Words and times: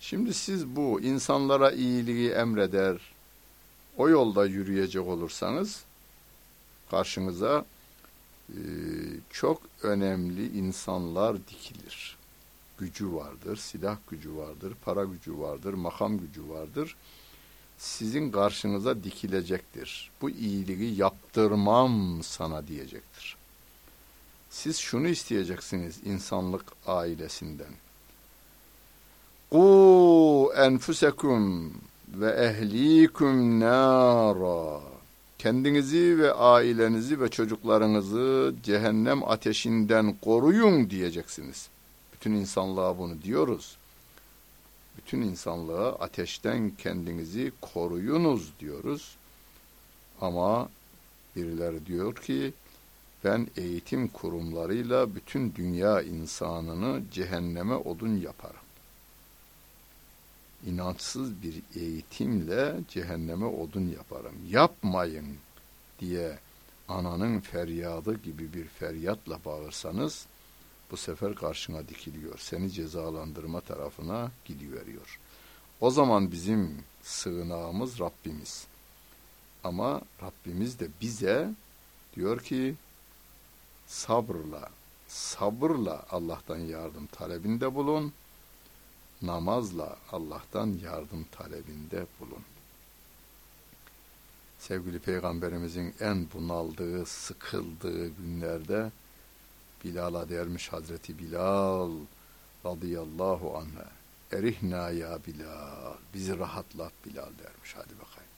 Şimdi 0.00 0.34
siz 0.34 0.66
bu 0.66 1.00
insanlara 1.00 1.70
iyiliği 1.70 2.30
emreder, 2.30 2.96
o 3.96 4.08
yolda 4.08 4.46
yürüyecek 4.46 5.06
olursanız 5.06 5.84
karşınıza 6.90 7.64
e, 8.48 8.60
çok 9.30 9.62
önemli 9.82 10.58
insanlar 10.58 11.46
dikilir. 11.48 12.16
Gücü 12.78 13.14
vardır, 13.14 13.56
silah 13.56 13.96
gücü 14.10 14.36
vardır, 14.36 14.74
para 14.84 15.04
gücü 15.04 15.38
vardır, 15.38 15.74
makam 15.74 16.18
gücü 16.18 16.48
vardır. 16.48 16.96
Sizin 17.78 18.30
karşınıza 18.30 19.04
dikilecektir. 19.04 20.10
Bu 20.22 20.30
iyiliği 20.30 20.96
yaptırmam 20.96 22.22
sana 22.22 22.66
diyecektir. 22.66 23.36
Siz 24.50 24.78
şunu 24.78 25.08
isteyeceksiniz 25.08 26.00
insanlık 26.04 26.64
ailesinden. 26.86 27.72
Ku 29.50 30.52
enfusekum 30.56 31.72
ve 32.20 32.30
ehlikum 32.30 33.60
nara. 33.60 34.80
Kendinizi 35.38 36.18
ve 36.18 36.32
ailenizi 36.32 37.20
ve 37.20 37.28
çocuklarınızı 37.28 38.54
cehennem 38.62 39.24
ateşinden 39.24 40.16
koruyun 40.22 40.90
diyeceksiniz. 40.90 41.68
Bütün 42.12 42.32
insanlığa 42.32 42.98
bunu 42.98 43.22
diyoruz. 43.22 43.76
Bütün 44.96 45.22
insanlığa 45.22 45.92
ateşten 45.92 46.72
kendinizi 46.78 47.52
koruyunuz 47.60 48.52
diyoruz. 48.60 49.16
Ama 50.20 50.68
birileri 51.36 51.86
diyor 51.86 52.14
ki 52.14 52.52
ben 53.24 53.46
eğitim 53.56 54.08
kurumlarıyla 54.08 55.14
bütün 55.14 55.54
dünya 55.54 56.02
insanını 56.02 57.02
cehenneme 57.12 57.74
odun 57.74 58.16
yaparım 58.16 58.65
inançsız 60.66 61.42
bir 61.42 61.62
eğitimle 61.80 62.76
cehenneme 62.88 63.46
odun 63.46 63.88
yaparım. 63.88 64.34
Yapmayın 64.50 65.36
diye 66.00 66.38
ananın 66.88 67.40
feryadı 67.40 68.22
gibi 68.22 68.52
bir 68.52 68.64
feryatla 68.64 69.38
bağırsanız 69.44 70.26
bu 70.90 70.96
sefer 70.96 71.34
karşına 71.34 71.88
dikiliyor. 71.88 72.38
Seni 72.38 72.70
cezalandırma 72.70 73.60
tarafına 73.60 74.30
gidiveriyor. 74.44 75.18
O 75.80 75.90
zaman 75.90 76.32
bizim 76.32 76.84
sığınağımız 77.02 78.00
Rabbimiz. 78.00 78.66
Ama 79.64 80.02
Rabbimiz 80.22 80.80
de 80.80 80.88
bize 81.00 81.50
diyor 82.16 82.40
ki 82.40 82.74
sabırla, 83.86 84.68
sabırla 85.08 86.06
Allah'tan 86.10 86.58
yardım 86.58 87.06
talebinde 87.06 87.74
bulun 87.74 88.12
namazla 89.22 89.96
Allah'tan 90.12 90.78
yardım 90.84 91.26
talebinde 91.32 92.06
bulun. 92.20 92.44
Sevgili 94.58 94.98
Peygamberimizin 94.98 95.94
en 96.00 96.26
bunaldığı, 96.34 97.06
sıkıldığı 97.06 98.08
günlerde 98.08 98.90
Bilal'a 99.84 100.28
dermiş 100.28 100.72
Hazreti 100.72 101.18
Bilal 101.18 101.90
radıyallahu 102.64 103.56
anh'a 103.56 103.96
erihna 104.32 104.90
ya 104.90 105.18
Bilal 105.26 105.94
bizi 106.14 106.38
rahatlat 106.38 106.92
Bilal 107.06 107.30
dermiş 107.44 107.74
hadi 107.74 107.92
bakayım. 108.00 108.30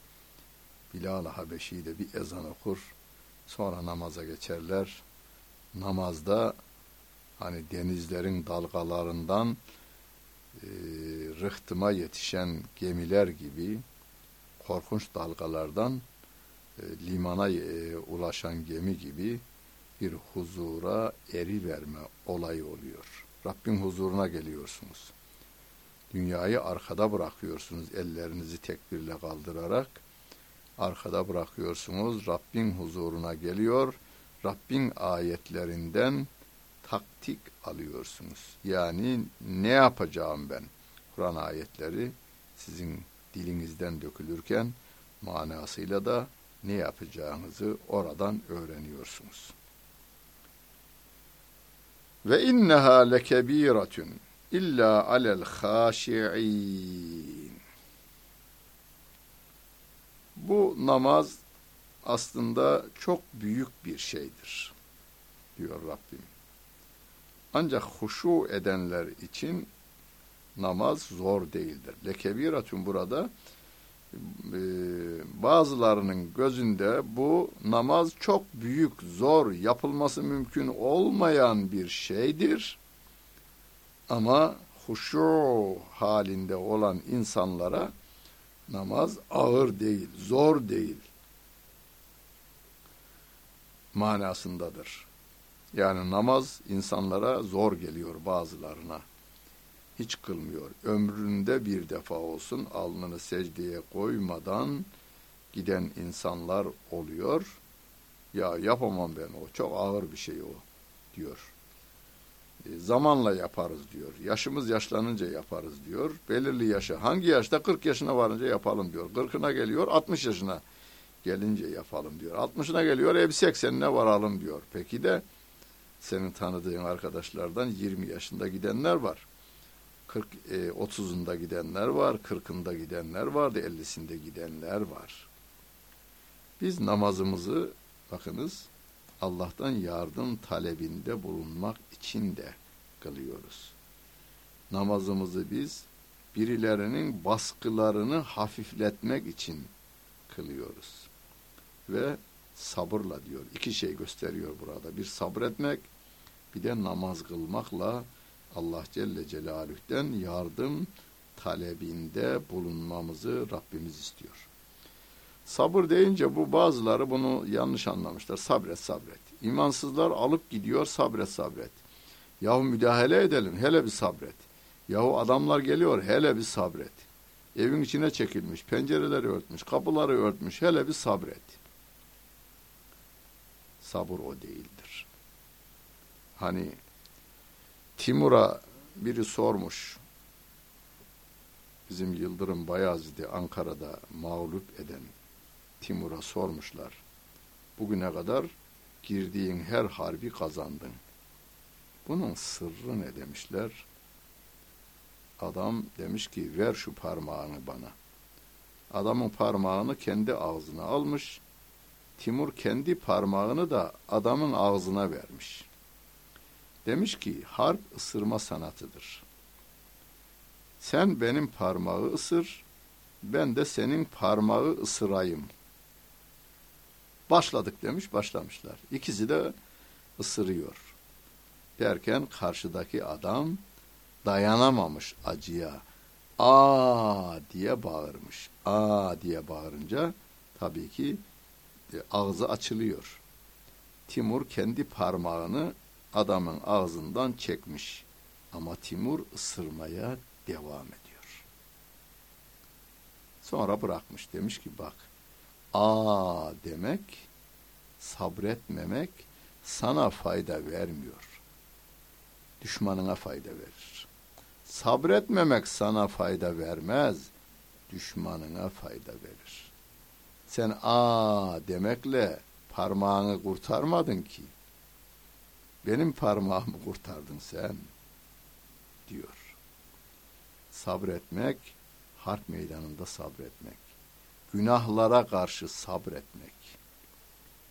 Bilal 0.93 1.25
Habeşi 1.25 1.85
de 1.85 1.99
bir 1.99 2.13
ezan 2.13 2.45
okur 2.49 2.93
sonra 3.47 3.85
namaza 3.85 4.23
geçerler. 4.23 5.01
Namazda 5.75 6.53
hani 7.39 7.63
denizlerin 7.71 8.45
dalgalarından 8.45 9.57
e, 10.55 10.67
rıhtıma 11.41 11.91
yetişen 11.91 12.63
gemiler 12.75 13.27
gibi 13.27 13.79
korkunç 14.67 15.07
dalgalardan 15.15 16.01
e, 16.79 16.83
limana 17.05 17.49
e, 17.49 17.97
ulaşan 17.97 18.65
gemi 18.65 18.97
gibi 18.97 19.39
bir 20.01 20.13
huzura 20.33 21.11
eri 21.33 21.67
verme 21.67 21.99
olayı 22.25 22.65
oluyor. 22.65 23.25
Rabbin 23.45 23.77
huzuruna 23.77 24.27
geliyorsunuz. 24.27 25.11
Dünyayı 26.13 26.61
arkada 26.61 27.11
bırakıyorsunuz 27.11 27.95
ellerinizi 27.95 28.57
tekbirle 28.57 29.19
kaldırarak. 29.19 29.87
Arkada 30.77 31.27
bırakıyorsunuz. 31.27 32.27
Rabbin 32.27 32.71
huzuruna 32.71 33.33
geliyor. 33.33 33.93
Rabbin 34.45 34.93
ayetlerinden 34.95 36.27
taktik 36.89 37.39
alıyorsunuz. 37.63 38.55
Yani 38.63 39.19
ne 39.41 39.67
yapacağım 39.67 40.49
ben? 40.49 40.63
Kur'an 41.15 41.35
ayetleri 41.35 42.11
sizin 42.55 43.01
dilinizden 43.33 44.01
dökülürken 44.01 44.73
manasıyla 45.21 46.05
da 46.05 46.27
ne 46.63 46.73
yapacağınızı 46.73 47.77
oradan 47.87 48.41
öğreniyorsunuz. 48.49 49.53
Ve 52.25 52.43
inneha 52.43 53.09
lekebiratun 53.09 54.09
illa 54.51 55.07
alel 55.07 55.43
haşi'in. 55.43 56.79
Bu 60.35 60.75
namaz 60.79 61.35
aslında 62.05 62.85
çok 62.99 63.21
büyük 63.33 63.85
bir 63.85 63.97
şeydir 63.97 64.73
diyor 65.57 65.81
Rabbim. 65.81 66.38
Ancak 67.53 67.83
huşu 67.83 68.47
edenler 68.51 69.07
için 69.21 69.67
namaz 70.57 71.01
zor 71.01 71.53
değildir. 71.53 71.95
Lekebiratun 72.05 72.85
burada 72.85 73.29
e, 74.53 74.59
bazılarının 75.43 76.33
gözünde 76.33 77.01
bu 77.15 77.51
namaz 77.65 78.11
çok 78.19 78.43
büyük, 78.53 79.01
zor, 79.01 79.51
yapılması 79.51 80.23
mümkün 80.23 80.67
olmayan 80.67 81.71
bir 81.71 81.87
şeydir. 81.89 82.77
Ama 84.09 84.55
huşu 84.87 85.75
halinde 85.91 86.55
olan 86.55 87.01
insanlara 87.11 87.91
namaz 88.69 89.17
ağır 89.31 89.79
değil, 89.79 90.07
zor 90.17 90.69
değil 90.69 90.97
manasındadır. 93.93 95.08
Yani 95.73 96.11
namaz 96.11 96.61
insanlara 96.69 97.43
zor 97.43 97.73
geliyor 97.73 98.15
bazılarına. 98.25 99.01
Hiç 99.99 100.21
kılmıyor. 100.21 100.71
Ömründe 100.83 101.65
bir 101.65 101.89
defa 101.89 102.15
olsun 102.15 102.67
alnını 102.73 103.19
secdeye 103.19 103.81
koymadan 103.93 104.85
giden 105.53 105.91
insanlar 106.05 106.67
oluyor. 106.91 107.59
Ya 108.33 108.57
yapamam 108.57 109.11
ben 109.17 109.33
o. 109.33 109.47
Çok 109.53 109.73
ağır 109.77 110.11
bir 110.11 110.17
şey 110.17 110.41
o 110.41 110.53
diyor. 111.15 111.53
E, 112.65 112.79
zamanla 112.79 113.35
yaparız 113.35 113.79
diyor. 113.93 114.11
Yaşımız 114.23 114.69
yaşlanınca 114.69 115.31
yaparız 115.31 115.73
diyor. 115.85 116.11
Belirli 116.29 116.65
yaşa. 116.65 117.03
Hangi 117.03 117.27
yaşta? 117.27 117.63
40 117.63 117.85
yaşına 117.85 118.17
varınca 118.17 118.45
yapalım 118.45 118.93
diyor. 118.93 119.09
40'ına 119.09 119.53
geliyor 119.53 119.87
60 119.87 120.25
yaşına 120.25 120.61
gelince 121.23 121.67
yapalım 121.67 122.19
diyor. 122.19 122.37
60'ına 122.37 122.83
geliyor 122.83 123.15
ev 123.15 123.29
80'ine 123.29 123.93
varalım 123.93 124.41
diyor. 124.41 124.61
Peki 124.73 125.03
de 125.03 125.21
senin 125.99 126.31
tanıdığın 126.31 126.83
arkadaşlardan 126.83 127.65
20 127.65 128.07
yaşında 128.07 128.47
gidenler 128.47 128.95
var. 128.95 129.25
40 130.07 130.27
e, 130.51 130.55
30'unda 130.69 131.35
gidenler 131.35 131.87
var, 131.87 132.15
40'ında 132.15 132.77
gidenler 132.77 133.25
var, 133.25 133.51
50'sinde 133.51 134.15
gidenler 134.15 134.81
var. 134.81 135.27
Biz 136.61 136.79
namazımızı 136.79 137.69
bakınız 138.11 138.65
Allah'tan 139.21 139.71
yardım 139.71 140.37
talebinde 140.37 141.23
bulunmak 141.23 141.77
için 141.91 142.35
de 142.35 142.53
kılıyoruz. 142.99 143.71
Namazımızı 144.71 145.51
biz 145.51 145.83
birilerinin 146.35 147.25
baskılarını 147.25 148.17
hafifletmek 148.17 149.27
için 149.27 149.63
kılıyoruz. 150.35 151.07
Ve 151.89 152.17
sabırla 152.59 153.25
diyor. 153.25 153.41
İki 153.55 153.73
şey 153.73 153.95
gösteriyor 153.95 154.51
burada. 154.65 154.97
Bir 154.97 155.05
sabretmek, 155.05 155.79
bir 156.55 156.63
de 156.63 156.83
namaz 156.83 157.23
kılmakla 157.23 158.03
Allah 158.55 158.83
Celle 158.91 159.27
Celaluh'ten 159.27 160.03
yardım 160.03 160.87
talebinde 161.35 162.39
bulunmamızı 162.51 163.45
Rabbimiz 163.51 163.99
istiyor. 163.99 164.47
Sabır 165.45 165.89
deyince 165.89 166.35
bu 166.35 166.51
bazıları 166.51 167.09
bunu 167.09 167.45
yanlış 167.49 167.87
anlamışlar. 167.87 168.37
Sabret 168.37 168.79
sabret. 168.79 169.19
İmansızlar 169.41 170.11
alıp 170.11 170.49
gidiyor 170.49 170.85
sabret 170.85 171.29
sabret. 171.29 171.71
Yahu 172.41 172.63
müdahale 172.63 173.23
edelim 173.23 173.57
hele 173.57 173.85
bir 173.85 173.89
sabret. 173.89 174.35
Yahu 174.89 175.19
adamlar 175.19 175.59
geliyor 175.59 176.03
hele 176.03 176.37
bir 176.37 176.41
sabret. 176.41 176.91
Evin 177.57 177.81
içine 177.81 178.11
çekilmiş, 178.11 178.63
pencereleri 178.63 179.27
örtmüş, 179.27 179.63
kapıları 179.63 180.23
örtmüş 180.23 180.61
hele 180.61 180.87
bir 180.87 180.93
sabret. 180.93 181.58
Sabır 183.91 184.19
o 184.19 184.41
değildir. 184.41 185.05
Hani 186.37 186.71
Timur'a 187.97 188.61
biri 188.95 189.25
sormuş. 189.25 189.97
Bizim 191.89 192.13
Yıldırım 192.13 192.67
Bayezid'i 192.67 193.27
Ankara'da 193.27 193.99
mağlup 194.21 194.79
eden 194.79 195.01
Timur'a 195.81 196.21
sormuşlar. 196.21 196.93
Bugüne 197.79 198.13
kadar 198.13 198.45
girdiğin 199.03 199.63
her 199.63 199.85
harbi 199.85 200.29
kazandın. 200.29 200.93
Bunun 202.07 202.33
sırrı 202.33 203.01
ne 203.01 203.15
demişler? 203.15 203.85
Adam 205.39 205.83
demiş 205.97 206.27
ki 206.27 206.57
ver 206.57 206.73
şu 206.73 206.93
parmağını 206.93 207.67
bana. 207.67 207.91
Adamın 208.93 209.29
parmağını 209.29 209.97
kendi 209.97 210.33
ağzına 210.33 210.83
almış. 210.83 211.41
Timur 212.19 212.55
kendi 212.55 212.95
parmağını 212.95 213.69
da 213.69 213.93
adamın 214.09 214.53
ağzına 214.53 215.11
vermiş. 215.11 215.65
Demiş 216.85 217.19
ki 217.19 217.41
harp 217.45 217.79
ısırma 217.97 218.39
sanatıdır. 218.39 219.23
Sen 220.79 221.21
benim 221.21 221.47
parmağı 221.47 222.13
ısır, 222.13 222.63
ben 223.23 223.55
de 223.55 223.65
senin 223.65 224.05
parmağı 224.05 224.71
ısırayım. 224.71 225.43
Başladık 227.29 227.81
demiş, 227.81 228.13
başlamışlar. 228.13 228.75
İkisi 228.91 229.29
de 229.29 229.53
ısırıyor. 230.19 230.95
Derken 231.79 232.25
karşıdaki 232.25 233.05
adam 233.05 233.57
dayanamamış 234.25 235.15
acıya. 235.25 235.81
Aa 236.39 237.39
diye 237.53 237.83
bağırmış. 237.83 238.49
Aa 238.65 239.21
diye 239.21 239.47
bağırınca 239.47 240.13
tabii 240.59 240.89
ki 240.89 241.17
ağzı 242.11 242.49
açılıyor. 242.49 243.19
Timur 244.07 244.49
kendi 244.49 244.83
parmağını 244.83 245.73
adamın 246.13 246.59
ağzından 246.65 247.33
çekmiş. 247.33 248.05
Ama 248.53 248.75
Timur 248.75 249.19
ısırmaya 249.35 250.17
devam 250.47 250.85
ediyor. 250.85 251.43
Sonra 253.41 253.81
bırakmış. 253.81 254.33
Demiş 254.33 254.57
ki 254.57 254.69
bak 254.77 254.93
aa 255.73 256.51
demek 256.65 257.01
sabretmemek 257.99 259.09
sana 259.63 260.09
fayda 260.09 260.65
vermiyor. 260.65 261.41
Düşmanına 262.61 263.15
fayda 263.15 263.49
verir. 263.49 264.07
Sabretmemek 264.65 265.67
sana 265.67 266.07
fayda 266.07 266.57
vermez. 266.57 267.17
Düşmanına 267.91 268.69
fayda 268.69 269.11
verir. 269.11 269.68
Sen 270.49 270.77
aa 270.83 271.59
demekle 271.67 272.39
parmağını 272.69 273.43
kurtarmadın 273.43 274.21
ki. 274.21 274.41
Benim 275.87 276.11
parmağımı 276.11 276.83
kurtardın 276.85 277.39
sen 277.39 277.75
diyor. 279.09 279.55
Sabretmek, 280.71 281.57
harp 282.17 282.49
meydanında 282.49 283.05
sabretmek. 283.05 283.77
Günahlara 284.53 285.27
karşı 285.27 285.67
sabretmek. 285.67 286.53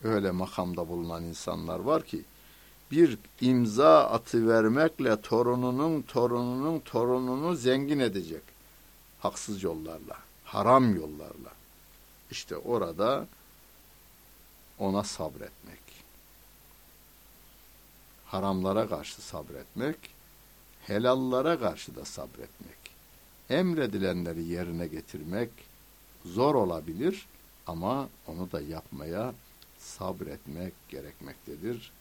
Öyle 0.04 0.30
makamda 0.30 0.88
bulunan 0.88 1.25
insanlar 1.25 1.78
var 1.78 2.04
ki 2.04 2.25
bir 2.90 3.18
imza 3.40 4.04
atı 4.04 4.49
vermekle 4.49 5.20
torununun 5.20 6.02
torununun 6.02 6.78
torununu 6.80 7.54
zengin 7.54 7.99
edecek. 7.99 8.42
Haksız 9.20 9.62
yollarla, 9.62 10.16
haram 10.44 10.97
yollarla. 10.97 11.58
İşte 12.30 12.56
orada 12.56 13.26
ona 14.78 15.04
sabretmek 15.04 15.78
haramlara 18.30 18.88
karşı 18.88 19.23
sabretmek, 19.23 19.97
helallara 20.87 21.58
karşı 21.58 21.97
da 21.97 22.04
sabretmek. 22.04 22.78
Emredilenleri 23.50 24.42
yerine 24.44 24.87
getirmek 24.87 25.50
zor 26.25 26.54
olabilir 26.54 27.26
Ama 27.66 28.08
onu 28.26 28.52
da 28.52 28.61
yapmaya 28.61 29.35
sabretmek 29.78 30.73
gerekmektedir. 30.88 31.92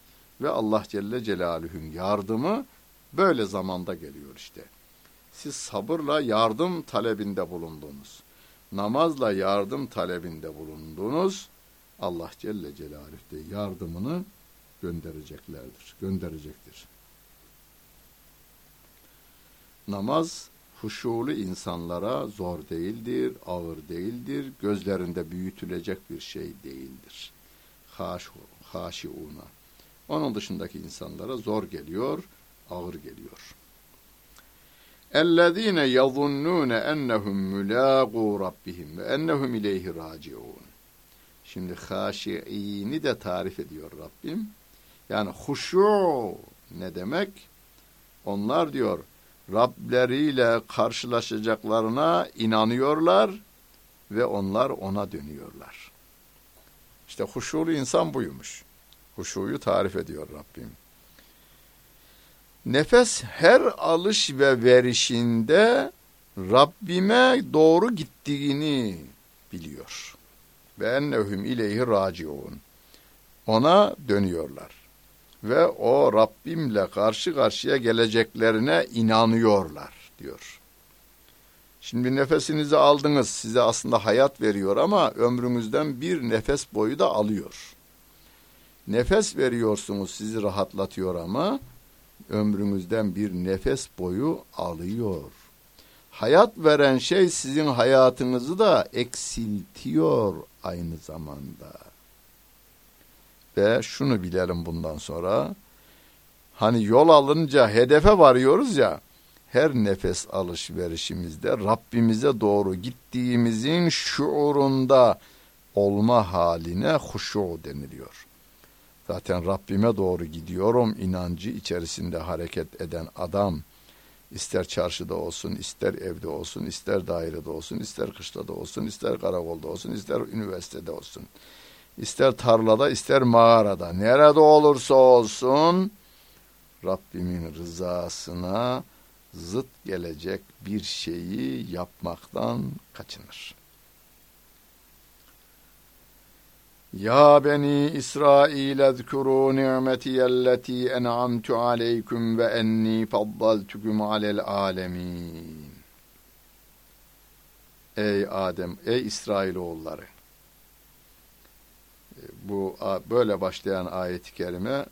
Ve 0.41 0.49
Allah 0.49 0.83
Celle 0.87 1.23
Celaluhu'nun 1.23 1.91
yardımı 1.91 2.65
böyle 3.13 3.45
zamanda 3.45 3.93
geliyor 3.93 4.35
işte. 4.37 4.61
Siz 5.33 5.55
sabırla 5.55 6.21
yardım 6.21 6.81
talebinde 6.81 7.51
bulundunuz. 7.51 8.23
Namazla 8.71 9.31
yardım 9.31 9.87
talebinde 9.87 10.55
bulundunuz. 10.59 11.49
Allah 11.99 12.31
Celle 12.39 12.75
Celaluhu 12.75 13.31
de 13.31 13.55
yardımını 13.55 14.23
göndereceklerdir, 14.81 15.95
gönderecektir. 16.01 16.87
Namaz 19.87 20.49
huşulu 20.81 21.31
insanlara 21.31 22.27
zor 22.27 22.59
değildir, 22.69 23.33
ağır 23.45 23.77
değildir, 23.89 24.51
gözlerinde 24.61 25.31
büyütülecek 25.31 26.09
bir 26.09 26.19
şey 26.19 26.53
değildir. 26.63 27.31
Haş, 27.91 28.29
haşiuna. 28.63 29.45
Onun 30.09 30.35
dışındaki 30.35 30.79
insanlara 30.79 31.37
zor 31.37 31.63
geliyor, 31.63 32.23
ağır 32.69 32.93
geliyor. 32.93 33.55
اَلَّذ۪ينَ 35.14 35.78
يَظُنُّونَ 35.98 36.72
اَنَّهُمْ 36.92 37.36
مُلَاقُوا 37.54 38.32
رَبِّهِمْ 38.46 38.88
وَاَنَّهُمْ 38.98 39.50
اِلَيْهِ 39.60 39.84
رَاجِعُونَ 40.02 40.64
Şimdi 41.44 41.74
haşiini 41.74 43.02
de 43.02 43.18
tarif 43.18 43.60
ediyor 43.60 43.90
Rabbim. 43.92 44.46
Yani 45.08 45.30
huşu 45.30 46.34
ne 46.78 46.94
demek? 46.94 47.30
Onlar 48.24 48.72
diyor 48.72 48.98
Rableriyle 49.52 50.60
karşılaşacaklarına 50.68 52.28
inanıyorlar 52.36 53.30
ve 54.10 54.24
onlar 54.24 54.70
ona 54.70 55.12
dönüyorlar. 55.12 55.90
İşte 57.08 57.24
huşulu 57.24 57.72
insan 57.72 58.14
buymuş. 58.14 58.64
Huşuyu 59.16 59.60
tarif 59.60 59.96
ediyor 59.96 60.28
Rabbim. 60.28 60.70
Nefes 62.67 63.23
her 63.23 63.61
alış 63.77 64.31
ve 64.31 64.63
verişinde 64.63 65.91
Rabbime 66.37 67.41
doğru 67.53 67.95
gittiğini 67.95 68.97
biliyor. 69.53 70.15
Ve 70.79 70.87
ennehum 70.89 71.45
ileyhi 71.45 71.87
raciun. 71.87 72.59
Ona 73.47 73.95
dönüyorlar. 74.07 74.71
Ve 75.43 75.67
o 75.67 76.13
Rabbimle 76.13 76.87
karşı 76.89 77.35
karşıya 77.35 77.77
geleceklerine 77.77 78.85
inanıyorlar 78.93 79.93
diyor. 80.19 80.59
Şimdi 81.81 82.15
nefesinizi 82.15 82.77
aldınız 82.77 83.29
size 83.29 83.61
aslında 83.61 84.05
hayat 84.05 84.41
veriyor 84.41 84.77
ama 84.77 85.11
ömrünüzden 85.11 86.01
bir 86.01 86.21
nefes 86.29 86.73
boyu 86.73 86.99
da 86.99 87.05
alıyor. 87.05 87.75
Nefes 88.87 89.37
veriyorsunuz 89.37 90.11
sizi 90.11 90.41
rahatlatıyor 90.41 91.15
ama 91.15 91.59
ömrünüzden 92.29 93.15
bir 93.15 93.33
nefes 93.33 93.87
boyu 93.99 94.39
alıyor. 94.57 95.31
Hayat 96.11 96.53
veren 96.57 96.97
şey 96.97 97.29
sizin 97.29 97.67
hayatınızı 97.67 98.59
da 98.59 98.87
eksiltiyor 98.93 100.35
aynı 100.63 100.97
zamanda. 100.97 101.71
Ve 103.57 103.81
şunu 103.83 104.23
bilelim 104.23 104.65
bundan 104.65 104.97
sonra. 104.97 105.55
Hani 106.55 106.83
yol 106.83 107.09
alınca 107.09 107.69
hedefe 107.69 108.17
varıyoruz 108.17 108.77
ya. 108.77 109.01
Her 109.51 109.75
nefes 109.75 110.27
alışverişimizde 110.31 111.49
Rabbimize 111.49 112.41
doğru 112.41 112.75
gittiğimizin 112.75 113.89
şuurunda 113.89 115.19
olma 115.75 116.33
haline 116.33 116.93
huşu 116.93 117.59
deniliyor. 117.63 118.26
Zaten 119.07 119.45
Rabbime 119.45 119.97
doğru 119.97 120.25
gidiyorum 120.25 120.95
inancı 120.99 121.49
içerisinde 121.49 122.17
hareket 122.17 122.81
eden 122.81 123.07
adam 123.15 123.59
ister 124.31 124.67
çarşıda 124.67 125.15
olsun, 125.15 125.51
ister 125.51 125.93
evde 125.93 126.27
olsun, 126.27 126.65
ister 126.65 127.07
dairede 127.07 127.49
olsun, 127.49 127.79
ister 127.79 128.13
kışlada 128.13 128.53
olsun, 128.53 128.85
ister 128.85 129.19
karakolda 129.19 129.67
olsun, 129.67 129.91
ister 129.91 130.21
üniversitede 130.21 130.91
olsun, 130.91 131.23
ister 131.97 132.31
tarlada, 132.31 132.89
ister 132.89 133.21
mağarada, 133.21 133.93
nerede 133.93 134.39
olursa 134.39 134.95
olsun 134.95 135.91
Rabbimin 136.85 137.53
rızasına 137.53 138.83
zıt 139.33 139.67
gelecek 139.85 140.41
bir 140.65 140.83
şeyi 140.83 141.71
yapmaktan 141.71 142.63
kaçınır. 142.93 143.56
Ya 146.93 147.43
beni 147.43 147.91
İsrail 147.91 148.79
ezkuru 148.79 149.55
ni'metiyelleti 149.55 150.87
en'amtu 150.87 151.57
aleykum 151.57 152.37
ve 152.37 152.43
enni 152.43 153.05
faddaltukum 153.05 154.01
alel 154.01 154.39
alemin. 154.39 155.71
Ey 157.97 158.27
Adem, 158.29 158.77
ey 158.85 159.07
İsrailoğulları. 159.07 160.03
Bu 162.43 162.77
böyle 163.09 163.41
başlayan 163.41 163.85
ayet-i 163.85 164.33
kerime 164.33 164.85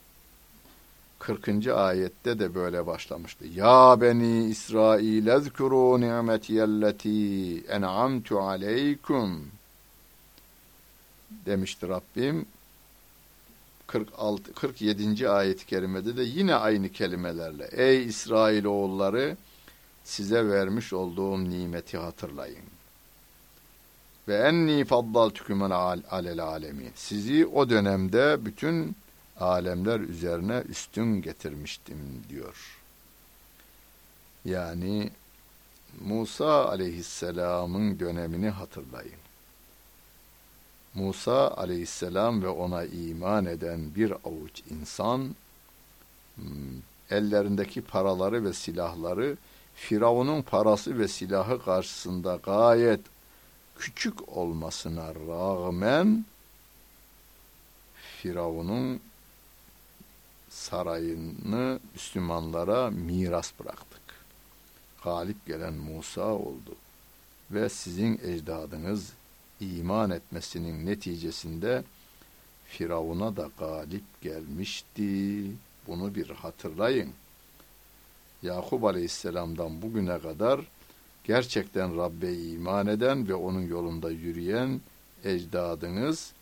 40. 1.20 1.68
ayette 1.68 2.40
de 2.40 2.56
böyle 2.56 2.88
başlamıştı. 2.88 3.46
Ya 3.56 3.98
beni 4.02 4.46
İsrail 4.46 5.28
ezkuru 5.28 6.02
ni'metiyelleti 6.02 7.60
en'amtu 7.66 8.40
aleykum 8.40 9.55
demişti 11.32 11.88
Rabbim. 11.88 12.46
46 13.88 14.54
47. 14.54 15.30
ayet-i 15.30 15.66
kerimede 15.66 16.18
de 16.18 16.24
yine 16.24 16.56
aynı 16.56 16.90
kelimelerle 16.90 17.70
ey 17.72 18.06
İsrail 18.06 18.66
oğulları 18.66 19.38
size 20.04 20.48
vermiş 20.48 20.94
olduğum 20.94 21.50
nimeti 21.50 21.98
hatırlayın. 21.98 22.66
Ve 24.28 24.38
enni 24.38 24.86
faddaltukum 24.86 25.62
alel 25.62 26.44
alemin. 26.44 26.92
Sizi 26.96 27.46
o 27.46 27.70
dönemde 27.70 28.46
bütün 28.46 28.96
alemler 29.40 30.00
üzerine 30.00 30.64
üstün 30.70 31.22
getirmiştim 31.22 32.24
diyor. 32.30 32.80
Yani 34.46 35.10
Musa 36.02 36.70
aleyhisselamın 36.70 38.00
dönemini 38.00 38.50
hatırlayın. 38.50 39.25
Musa 40.96 41.48
aleyhisselam 41.48 42.44
ve 42.44 42.48
ona 42.48 42.84
iman 42.84 43.46
eden 43.46 43.96
bir 43.96 44.12
avuç 44.12 44.64
insan 44.70 45.36
hmm, 46.36 46.46
ellerindeki 47.10 47.82
paraları 47.82 48.44
ve 48.44 48.54
silahları 48.54 49.38
Firavun'un 49.76 50.42
parası 50.42 51.00
ve 51.00 51.08
silahı 51.08 51.64
karşısında 51.64 52.40
gayet 52.44 53.02
küçük 53.78 54.38
olmasına 54.38 55.16
rağmen 55.16 56.26
Firavun'un 58.22 59.00
sarayını 60.50 61.80
Müslümanlara 61.94 62.90
miras 62.90 63.52
bıraktık. 63.60 64.02
Galip 65.04 65.46
gelen 65.46 65.74
Musa 65.74 66.34
oldu 66.34 66.76
ve 67.52 67.70
sizin 67.70 68.20
ecdadınız 68.24 69.12
iman 69.60 70.10
etmesinin 70.10 70.86
neticesinde 70.86 71.84
Firavun'a 72.66 73.36
da 73.36 73.50
galip 73.60 74.22
gelmişti. 74.22 75.44
Bunu 75.88 76.16
bir 76.16 76.30
hatırlayın. 76.30 77.10
Yakup 78.44 78.84
Aleyhisselam'dan 78.84 79.82
bugüne 79.82 80.20
kadar 80.20 80.62
gerçekten 81.24 81.98
Rabbe 81.98 82.34
iman 82.34 82.88
eden 82.88 83.28
ve 83.28 83.36
onun 83.36 83.62
yolunda 83.62 84.12
yürüyen 84.12 84.82
ecdadınız 85.24 86.34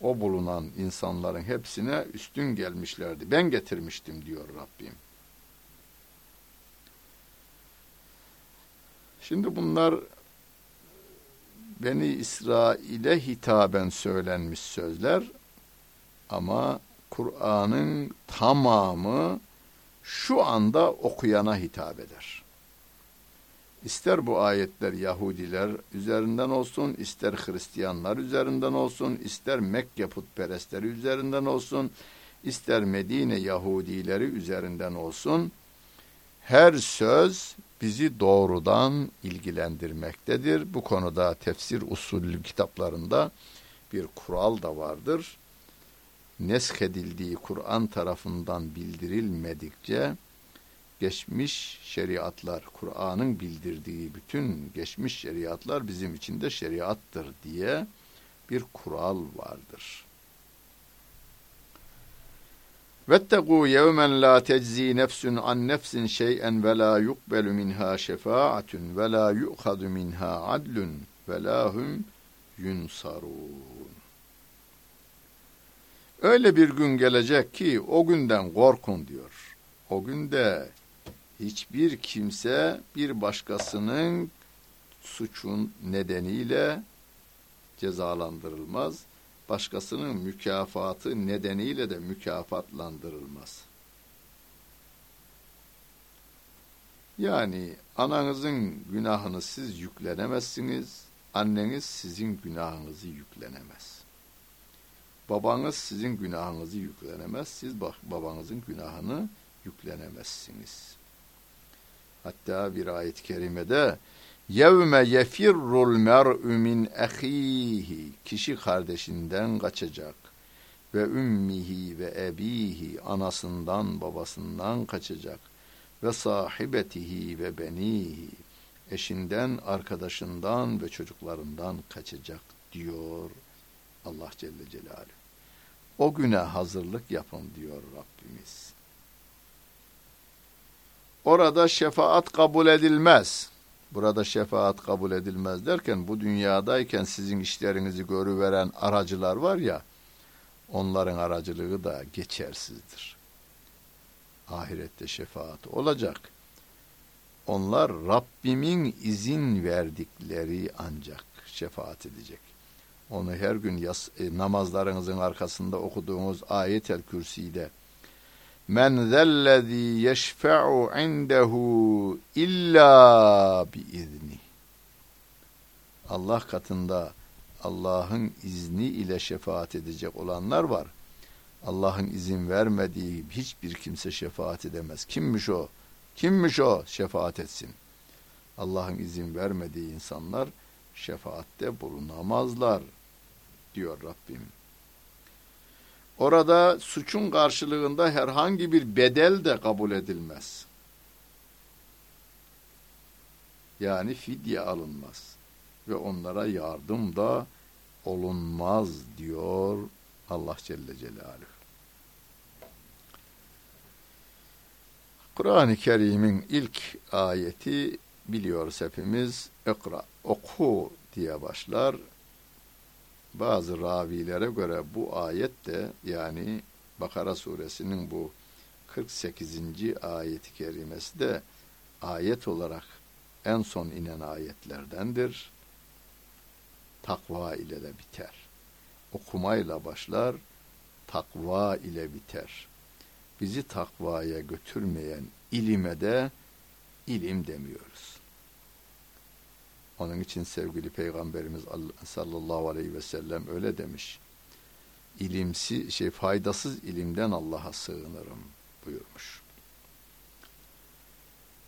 o 0.00 0.20
bulunan 0.20 0.70
insanların 0.78 1.42
hepsine 1.42 2.04
üstün 2.14 2.56
gelmişlerdi. 2.56 3.30
Ben 3.30 3.50
getirmiştim 3.50 4.24
diyor 4.24 4.48
Rabbim. 4.48 4.94
Şimdi 9.20 9.56
bunlar 9.56 9.94
Beni 11.80 12.06
İsrail'e 12.06 13.26
hitaben 13.26 13.88
söylenmiş 13.88 14.60
sözler 14.60 15.22
ama 16.30 16.80
Kur'an'ın 17.10 18.10
tamamı 18.26 19.40
şu 20.02 20.44
anda 20.44 20.90
okuyana 20.92 21.56
hitap 21.56 22.00
eder. 22.00 22.42
İster 23.84 24.26
bu 24.26 24.40
ayetler 24.40 24.92
Yahudiler 24.92 25.70
üzerinden 25.94 26.50
olsun, 26.50 26.94
ister 26.98 27.32
Hristiyanlar 27.32 28.16
üzerinden 28.16 28.72
olsun, 28.72 29.20
ister 29.24 29.60
Mekke 29.60 30.06
putperestleri 30.06 30.86
üzerinden 30.86 31.44
olsun, 31.44 31.90
ister 32.44 32.84
Medine 32.84 33.36
Yahudileri 33.36 34.24
üzerinden 34.24 34.94
olsun, 34.94 35.52
her 36.40 36.72
söz 36.72 37.56
bizi 37.84 38.20
doğrudan 38.20 39.10
ilgilendirmektedir. 39.22 40.74
Bu 40.74 40.84
konuda 40.84 41.34
tefsir 41.34 41.82
usulü 41.88 42.42
kitaplarında 42.42 43.30
bir 43.92 44.06
kural 44.14 44.62
da 44.62 44.76
vardır. 44.76 45.36
Neskedildiği 46.40 47.34
Kur'an 47.34 47.86
tarafından 47.86 48.74
bildirilmedikçe 48.74 50.14
geçmiş 51.00 51.78
şeriatlar, 51.82 52.64
Kur'an'ın 52.64 53.40
bildirdiği 53.40 54.14
bütün 54.14 54.72
geçmiş 54.74 55.18
şeriatlar 55.18 55.88
bizim 55.88 56.14
için 56.14 56.40
de 56.40 56.50
şeriattır 56.50 57.26
diye 57.44 57.86
bir 58.50 58.62
kural 58.72 59.22
vardır. 59.36 60.04
Vettegû 63.08 63.68
yevmen 63.68 64.22
la 64.22 64.42
teczi 64.42 64.96
nefsun 64.96 65.36
an 65.36 65.68
nefsin 65.68 66.06
şey'en 66.06 66.64
ve 66.64 66.78
la 66.78 66.98
yukbelu 66.98 67.52
minha 67.52 67.98
şefaatun 67.98 68.96
ve 68.96 69.12
la 69.12 69.32
yu'khadu 69.32 69.88
minha 69.88 70.42
adlun 70.42 70.92
ve 71.28 71.42
la 71.42 71.74
hum 71.74 72.04
yunsarun. 72.58 73.90
Öyle 76.22 76.56
bir 76.56 76.70
gün 76.70 76.98
gelecek 76.98 77.54
ki 77.54 77.80
o 77.80 78.06
günden 78.06 78.52
korkun 78.52 79.06
diyor. 79.06 79.56
O 79.90 80.04
günde 80.04 80.68
hiçbir 81.40 81.96
kimse 81.96 82.80
bir 82.96 83.20
başkasının 83.20 84.30
suçun 85.02 85.72
nedeniyle 85.82 86.82
cezalandırılmaz. 87.78 89.04
Başkasının 89.48 90.16
mükafatı 90.16 91.26
nedeniyle 91.26 91.90
de 91.90 91.98
mükafatlandırılmaz. 91.98 93.64
Yani 97.18 97.76
ananızın 97.96 98.84
günahını 98.92 99.42
siz 99.42 99.78
yüklenemezsiniz, 99.78 101.04
anneniz 101.34 101.84
sizin 101.84 102.40
günahınızı 102.44 103.08
yüklenemez. 103.08 104.04
Babanız 105.28 105.74
sizin 105.74 106.16
günahınızı 106.16 106.78
yüklenemez, 106.78 107.48
siz 107.48 107.80
babanızın 108.02 108.62
günahını 108.68 109.28
yüklenemezsiniz. 109.64 110.96
Hatta 112.22 112.74
bir 112.76 112.86
ayet-i 112.86 113.22
kerimede 113.22 113.98
Yevme 114.48 115.04
yefirrul 115.04 115.96
mer'ü 115.96 116.58
min 116.58 116.88
ehihi 116.98 118.12
kişi 118.24 118.56
kardeşinden 118.56 119.58
kaçacak 119.58 120.14
ve 120.94 121.02
ümmihi 121.02 121.98
ve 121.98 122.14
ebihi 122.26 123.00
anasından 123.00 124.00
babasından 124.00 124.84
kaçacak 124.84 125.38
ve 126.02 126.12
sahibetihi 126.12 127.38
ve 127.38 127.58
benihi 127.58 128.28
eşinden 128.90 129.58
arkadaşından 129.66 130.82
ve 130.82 130.88
çocuklarından 130.88 131.76
kaçacak 131.88 132.40
diyor 132.72 133.30
Allah 134.04 134.30
Celle 134.38 134.70
Celaluhu. 134.70 135.24
O 135.98 136.14
güne 136.14 136.36
hazırlık 136.36 137.10
yapın 137.10 137.50
diyor 137.56 137.76
Rabbimiz. 137.76 138.72
Orada 141.24 141.68
şefaat 141.68 142.32
kabul 142.32 142.66
edilmez. 142.66 143.53
Burada 143.94 144.24
şefaat 144.24 144.82
kabul 144.82 145.12
edilmez 145.12 145.66
derken 145.66 146.08
bu 146.08 146.20
dünyadayken 146.20 147.04
sizin 147.04 147.40
işlerinizi 147.40 148.06
görüveren 148.06 148.72
aracılar 148.80 149.36
var 149.36 149.56
ya 149.56 149.82
onların 150.72 151.18
aracılığı 151.18 151.84
da 151.84 152.02
geçersizdir. 152.12 153.16
Ahirette 154.48 155.06
şefaat 155.06 155.66
olacak. 155.66 156.20
Onlar 157.46 157.92
Rabbimin 157.92 158.96
izin 159.02 159.64
verdikleri 159.64 160.70
ancak 160.78 161.24
şefaat 161.46 162.06
edecek. 162.06 162.38
Onu 163.10 163.34
her 163.34 163.54
gün 163.54 163.76
yas, 163.76 164.08
e, 164.18 164.38
namazlarınızın 164.38 165.18
arkasında 165.18 165.76
okuduğunuz 165.76 166.42
ayet-el 166.48 167.02
kürsüde 167.02 167.70
Men 168.68 169.06
zellezî 169.06 169.74
yeşfe'u 169.74 170.90
indehu 171.00 172.18
illa 172.34 173.66
biizni. 173.74 174.38
Allah 176.08 176.40
katında 176.40 177.12
Allah'ın 177.62 178.32
izni 178.42 178.84
ile 178.86 179.18
şefaat 179.18 179.74
edecek 179.74 180.16
olanlar 180.16 180.64
var. 180.64 180.86
Allah'ın 181.66 182.06
izin 182.06 182.50
vermediği 182.50 183.24
hiçbir 183.30 183.74
kimse 183.74 184.10
şefaat 184.10 184.64
edemez. 184.64 185.04
Kimmiş 185.04 185.48
o? 185.48 185.68
Kimmiş 186.16 186.60
o? 186.60 186.82
Şefaat 186.86 187.40
etsin. 187.40 187.70
Allah'ın 188.58 188.98
izin 188.98 189.34
vermediği 189.34 189.94
insanlar 189.94 190.48
şefaatte 190.94 191.80
bulunamazlar 191.80 192.82
diyor 193.74 193.98
Rabbim. 194.02 194.42
Orada 196.18 196.80
suçun 196.80 197.30
karşılığında 197.30 198.10
herhangi 198.10 198.72
bir 198.72 198.96
bedel 198.96 199.44
de 199.44 199.60
kabul 199.60 199.90
edilmez. 199.90 200.66
Yani 203.80 204.14
fidye 204.14 204.60
alınmaz 204.60 205.36
ve 205.88 205.94
onlara 205.94 206.46
yardım 206.46 207.16
da 207.16 207.46
olunmaz 208.04 208.88
diyor 209.18 209.78
Allah 210.30 210.56
Celle 210.64 210.96
Celaluhu. 210.96 211.54
Kur'an-ı 215.34 215.76
Kerim'in 215.76 216.46
ilk 216.48 216.80
ayeti 217.12 217.98
biliyoruz 218.28 218.80
hepimiz. 218.80 219.48
Ekra, 219.66 220.02
oku 220.24 220.92
diye 221.16 221.42
başlar 221.42 221.96
bazı 223.34 223.80
ravilere 223.80 224.46
göre 224.46 224.82
bu 224.94 225.18
ayet 225.18 225.66
de 225.66 225.90
yani 226.04 226.62
Bakara 227.00 227.34
suresinin 227.34 228.10
bu 228.10 228.32
48. 228.86 229.58
ayeti 230.02 230.54
kerimesi 230.54 231.18
de 231.18 231.42
ayet 232.02 232.48
olarak 232.48 232.84
en 233.44 233.62
son 233.62 233.86
inen 233.86 234.20
ayetlerdendir. 234.20 235.50
Takva 237.02 237.56
ile 237.56 237.82
de 237.82 237.92
biter. 237.98 238.32
Okumayla 239.12 239.84
başlar, 239.84 240.36
takva 241.06 241.76
ile 241.76 242.14
biter. 242.14 242.68
Bizi 243.40 243.62
takvaya 243.62 244.40
götürmeyen 244.40 245.24
ilime 245.52 246.00
de 246.00 246.30
ilim 247.06 247.46
demiyoruz. 247.46 248.23
Onun 249.98 250.20
için 250.20 250.44
sevgili 250.44 250.90
Peygamberimiz 250.90 251.62
sallallahu 252.04 252.68
aleyhi 252.68 252.94
ve 252.94 253.00
sellem 253.00 253.48
öyle 253.48 253.78
demiş. 253.78 254.18
İlimsi, 255.20 255.92
şey 255.92 256.10
faydasız 256.10 256.84
ilimden 256.84 257.30
Allah'a 257.30 257.72
sığınırım 257.72 258.38
buyurmuş. 258.86 259.42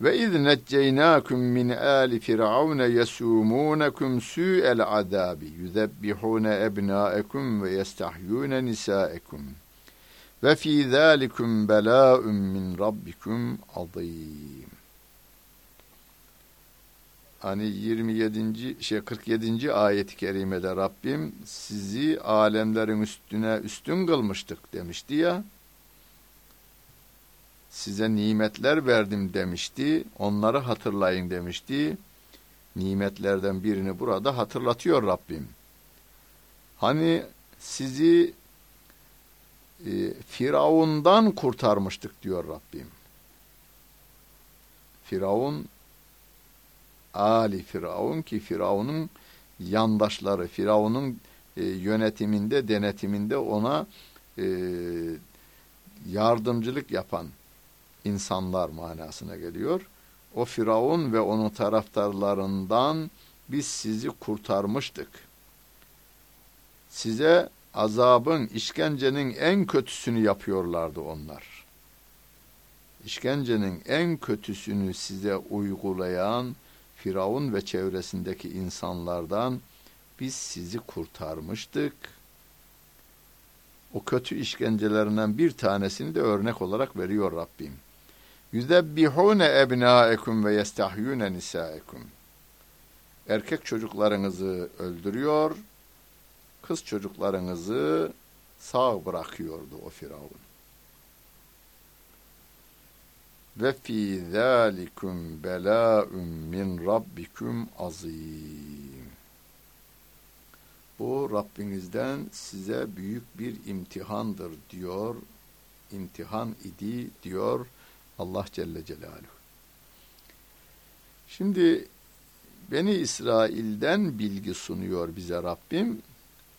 Ve 0.01 0.19
iz 0.19 0.33
necceynakum 0.33 1.41
min 1.41 1.69
ali 1.69 2.21
firavun 2.21 2.79
yesumunukum 2.79 4.21
su'el 4.21 4.83
azabi 4.83 5.47
yuzebbihun 5.47 6.45
ebnaekum 6.45 7.63
ve 7.63 7.71
yestahyun 7.71 8.67
nisaekum. 8.67 9.41
Ve 10.43 10.57
fi 10.57 10.89
zalikum 10.89 11.69
bela'un 11.69 12.35
min 12.35 12.79
rabbikum 12.79 13.59
azim 13.77 14.76
hani 17.41 17.65
27. 17.65 18.77
şey 18.85 19.01
47. 19.01 19.73
ayet-i 19.73 20.17
kerimede 20.17 20.77
Rabbim 20.77 21.35
sizi 21.45 22.21
alemlerin 22.21 23.03
üstüne 23.03 23.61
üstün 23.65 24.07
kılmıştık 24.07 24.73
demişti 24.73 25.15
ya. 25.15 25.45
Size 27.71 28.11
nimetler 28.11 28.87
verdim 28.87 29.35
demişti. 29.35 30.05
Onları 30.19 30.59
hatırlayın 30.59 31.31
demişti. 31.31 31.97
Nimetlerden 32.77 33.65
birini 33.65 33.99
burada 33.99 34.39
hatırlatıyor 34.39 35.03
Rabbim. 35.03 35.49
Hani 36.77 37.23
sizi 37.59 38.35
e, 39.87 40.15
Firavundan 40.29 41.31
kurtarmıştık 41.33 42.23
diyor 42.23 42.45
Rabbim. 42.49 42.87
Firavun 45.05 45.69
Ali 47.17 47.63
Firavun 47.63 48.23
ki 48.23 48.41
Firavun'un 48.41 49.11
yandaşları, 49.61 50.49
Firavun'un 50.49 51.21
e, 51.57 51.65
yönetiminde, 51.65 52.69
denetiminde 52.69 53.37
ona 53.37 53.87
e, 54.39 54.45
yardımcılık 56.09 56.91
yapan 56.91 57.27
insanlar 58.05 58.69
manasına 58.69 59.37
geliyor. 59.37 59.81
O 60.35 60.45
Firavun 60.45 61.13
ve 61.13 61.21
onun 61.21 61.49
taraftarlarından 61.49 63.11
biz 63.49 63.67
sizi 63.67 64.09
kurtarmıştık. 64.09 65.09
Size 66.91 67.49
azabın, 67.75 68.47
işkencenin 68.47 69.35
en 69.35 69.67
kötüsünü 69.67 70.21
yapıyorlardı 70.21 71.01
onlar. 71.01 71.65
İşkencenin 73.05 73.83
en 73.87 74.17
kötüsünü 74.17 74.95
size 74.95 75.37
uygulayan 75.37 76.57
Firavun 77.07 77.55
ve 77.55 77.65
çevresindeki 77.65 78.49
insanlardan 78.49 79.61
biz 80.21 80.35
sizi 80.35 80.79
kurtarmıştık 80.79 81.93
o 83.95 84.05
kötü 84.05 84.39
işkencelerinden 84.39 85.39
bir 85.39 85.51
tanesini 85.51 86.15
de 86.15 86.21
örnek 86.21 86.63
olarak 86.63 86.97
veriyor 86.97 87.33
Rabbim. 87.33 87.73
Yüzebbihune 88.53 89.61
ebnâekum 89.61 90.45
ve 90.45 90.55
yestahyûne 90.55 91.33
nisâekum. 91.33 92.01
Erkek 93.29 93.65
çocuklarınızı 93.65 94.69
öldürüyor, 94.79 95.57
kız 96.63 96.85
çocuklarınızı 96.85 98.13
sağ 98.59 99.05
bırakıyordu 99.05 99.77
o 99.87 99.91
Firavun. 99.91 100.46
Ve 103.57 103.73
fi 103.73 104.23
zalikum 104.33 105.43
belâ'un 105.43 106.29
min 106.29 106.87
rabbikum 106.87 107.69
azîm. 107.79 109.07
Bu 110.99 111.31
Rabbinizden 111.33 112.27
size 112.33 112.97
büyük 112.97 113.39
bir 113.39 113.57
imtihandır 113.67 114.53
diyor. 114.71 115.17
İmtihan 115.93 116.55
idi 116.65 117.11
diyor 117.23 117.67
Allah 118.19 118.45
Celle 118.53 118.85
Celaluhu. 118.85 119.37
Şimdi 121.29 121.89
Beni 122.71 122.95
İsrail'den 122.95 124.19
bilgi 124.19 124.55
sunuyor 124.55 125.17
bize 125.17 125.43
Rabbim 125.43 126.03